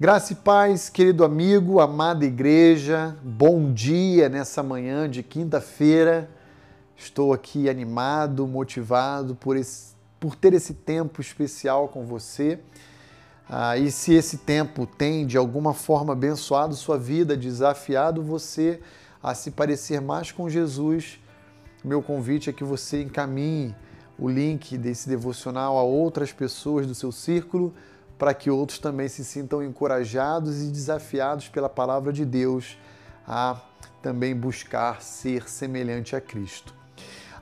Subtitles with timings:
[0.00, 6.30] Graça e paz, querido amigo, amada igreja, bom dia nessa manhã de quinta-feira.
[6.96, 12.60] Estou aqui animado, motivado por, esse, por ter esse tempo especial com você.
[13.48, 18.80] Ah, e se esse tempo tem de alguma forma abençoado sua vida, desafiado você
[19.20, 21.18] a se parecer mais com Jesus,
[21.84, 23.74] meu convite é que você encaminhe
[24.16, 27.74] o link desse devocional a outras pessoas do seu círculo
[28.18, 32.76] para que outros também se sintam encorajados e desafiados pela palavra de Deus
[33.26, 33.60] a
[34.02, 36.74] também buscar ser semelhante a Cristo.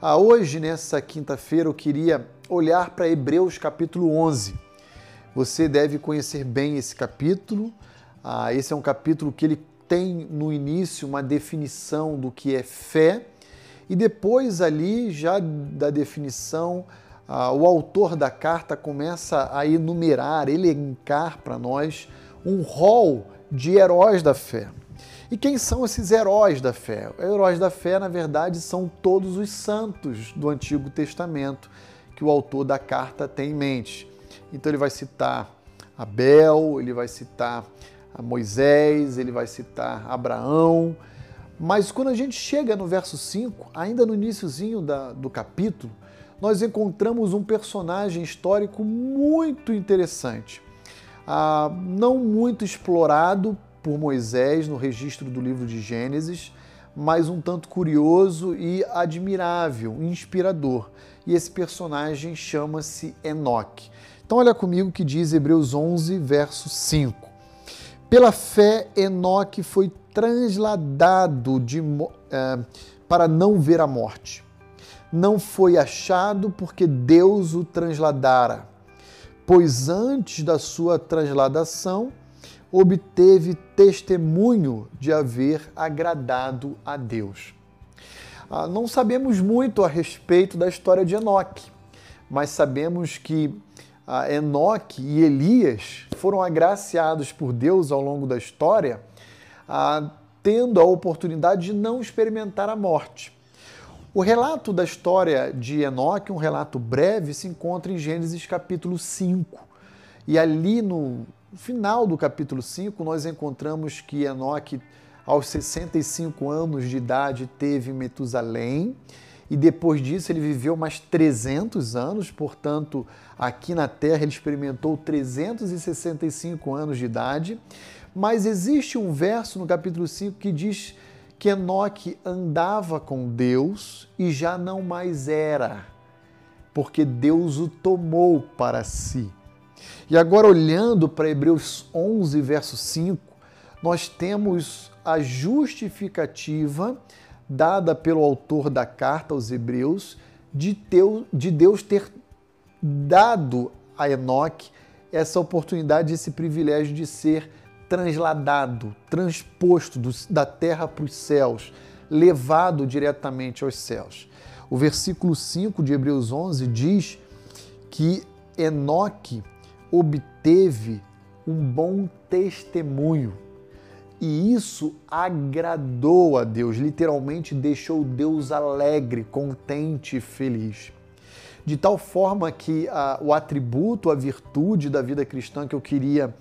[0.00, 4.54] Ah, hoje, nessa quinta-feira, eu queria olhar para Hebreus capítulo 11.
[5.34, 7.72] Você deve conhecer bem esse capítulo.
[8.22, 12.62] Ah, esse é um capítulo que ele tem no início uma definição do que é
[12.62, 13.26] fé
[13.88, 16.84] e depois ali já da definição
[17.28, 22.08] ah, o autor da carta começa a enumerar, elencar para nós
[22.44, 24.68] um rol de heróis da fé.
[25.30, 27.10] E quem são esses heróis da fé?
[27.18, 31.68] Heróis da fé, na verdade, são todos os santos do Antigo Testamento
[32.14, 34.08] que o autor da carta tem em mente.
[34.52, 35.50] Então ele vai citar
[35.98, 37.64] Abel, ele vai citar
[38.22, 40.96] Moisés, ele vai citar Abraão.
[41.58, 45.92] Mas quando a gente chega no verso 5, ainda no iníciozinho da, do capítulo,
[46.40, 50.62] nós encontramos um personagem histórico muito interessante,
[51.26, 56.52] ah, não muito explorado por Moisés no registro do livro de Gênesis,
[56.94, 60.90] mas um tanto curioso e admirável, inspirador.
[61.26, 63.90] E esse personagem chama-se Enoque.
[64.24, 67.28] Então, olha comigo que diz Hebreus 11, verso 5.
[68.08, 71.80] Pela fé, Enoque foi transladado de,
[72.30, 72.58] eh,
[73.08, 74.45] para não ver a morte
[75.16, 78.68] não foi achado porque Deus o transladara,
[79.46, 82.12] pois antes da sua transladação
[82.70, 87.54] obteve testemunho de haver agradado a Deus.
[88.50, 91.70] Ah, não sabemos muito a respeito da história de Enoque,
[92.30, 93.58] mas sabemos que
[94.06, 99.00] ah, Enoque e Elias foram agraciados por Deus ao longo da história,
[99.66, 100.10] ah,
[100.42, 103.35] tendo a oportunidade de não experimentar a morte.
[104.16, 109.62] O relato da história de Enoque, um relato breve, se encontra em Gênesis capítulo 5.
[110.26, 114.80] E ali no final do capítulo 5, nós encontramos que Enoque,
[115.26, 118.96] aos 65 anos de idade, teve Metusalém.
[119.50, 123.06] E depois disso ele viveu mais 300 anos, portanto,
[123.38, 127.60] aqui na Terra ele experimentou 365 anos de idade.
[128.14, 130.94] Mas existe um verso no capítulo 5 que diz
[131.38, 135.86] que Enoque andava com Deus e já não mais era,
[136.72, 139.30] porque Deus o tomou para si.
[140.08, 143.20] E agora, olhando para Hebreus 11, verso 5,
[143.82, 146.96] nós temos a justificativa
[147.48, 150.16] dada pelo autor da carta aos Hebreus
[150.52, 150.74] de,
[151.50, 152.10] Deus ter
[152.82, 154.70] dado a Enoque
[155.12, 157.50] essa oportunidade, esse privilégio de ser
[157.88, 161.72] transladado, transposto do, da terra para os céus,
[162.10, 164.28] levado diretamente aos céus.
[164.68, 167.18] O versículo 5 de Hebreus 11 diz
[167.90, 168.22] que
[168.58, 169.42] Enoque
[169.90, 171.00] obteve
[171.46, 173.34] um bom testemunho.
[174.20, 180.90] E isso agradou a Deus, literalmente deixou Deus alegre, contente e feliz.
[181.64, 186.34] De tal forma que a, o atributo, a virtude da vida cristã que eu queria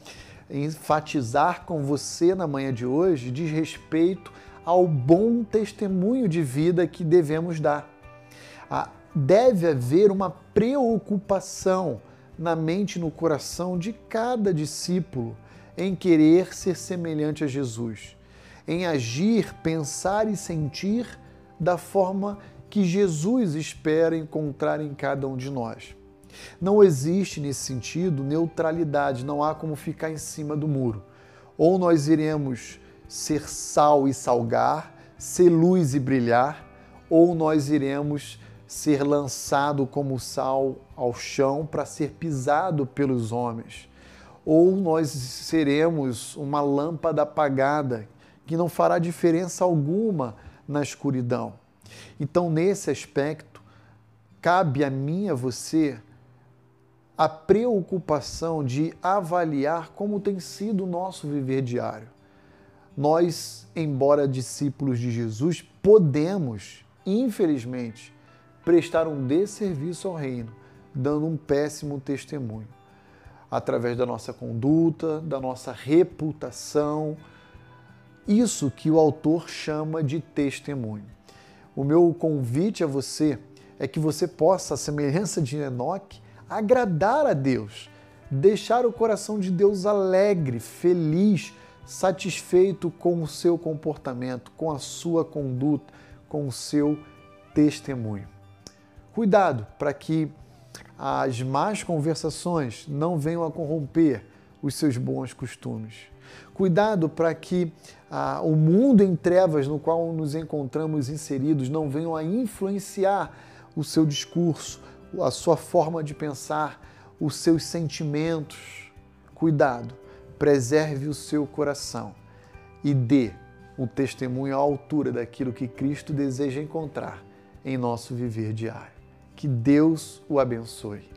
[0.50, 4.32] enfatizar com você na manhã de hoje diz respeito
[4.64, 7.90] ao bom testemunho de vida que devemos dar.
[8.70, 12.02] Ah, deve haver uma preocupação
[12.38, 15.38] na mente e no coração de cada discípulo
[15.78, 18.16] em querer ser semelhante a Jesus,
[18.68, 21.08] em agir, pensar e sentir
[21.60, 22.40] da forma
[22.70, 25.96] que Jesus espera encontrar em cada um de nós.
[26.60, 31.04] Não existe nesse sentido neutralidade, não há como ficar em cima do muro.
[31.58, 36.66] Ou nós iremos ser sal e salgar, ser luz e brilhar,
[37.10, 43.90] ou nós iremos ser lançado como sal ao chão para ser pisado pelos homens.
[44.46, 48.08] Ou nós seremos uma lâmpada apagada
[48.46, 50.36] que não fará diferença alguma
[50.68, 51.54] na escuridão.
[52.20, 53.62] Então, nesse aspecto,
[54.42, 55.98] cabe a mim e a você
[57.18, 62.10] a preocupação de avaliar como tem sido o nosso viver diário.
[62.98, 68.14] Nós, embora discípulos de Jesus, podemos, infelizmente,
[68.64, 70.52] prestar um desserviço ao reino,
[70.94, 72.68] dando um péssimo testemunho.
[73.50, 77.16] através da nossa conduta, da nossa reputação.
[78.28, 81.06] Isso que o autor chama de testemunho.
[81.76, 83.38] O meu convite a você
[83.78, 87.90] é que você possa, à semelhança de Enoque, agradar a Deus,
[88.30, 91.54] deixar o coração de Deus alegre, feliz,
[91.86, 95.94] satisfeito com o seu comportamento, com a sua conduta,
[96.28, 96.98] com o seu
[97.54, 98.28] testemunho.
[99.14, 100.30] Cuidado para que
[100.98, 104.26] as más conversações não venham a corromper
[104.62, 105.94] os seus bons costumes.
[106.54, 107.72] Cuidado para que
[108.10, 113.32] ah, o mundo em trevas no qual nos encontramos inseridos não venham a influenciar
[113.76, 114.82] o seu discurso,
[115.24, 116.82] a sua forma de pensar,
[117.20, 118.92] os seus sentimentos.
[119.34, 119.96] Cuidado,
[120.38, 122.14] preserve o seu coração
[122.84, 123.32] e dê
[123.78, 127.24] um testemunho à altura daquilo que Cristo deseja encontrar
[127.64, 128.94] em nosso viver diário.
[129.36, 131.10] Que Deus o abençoe.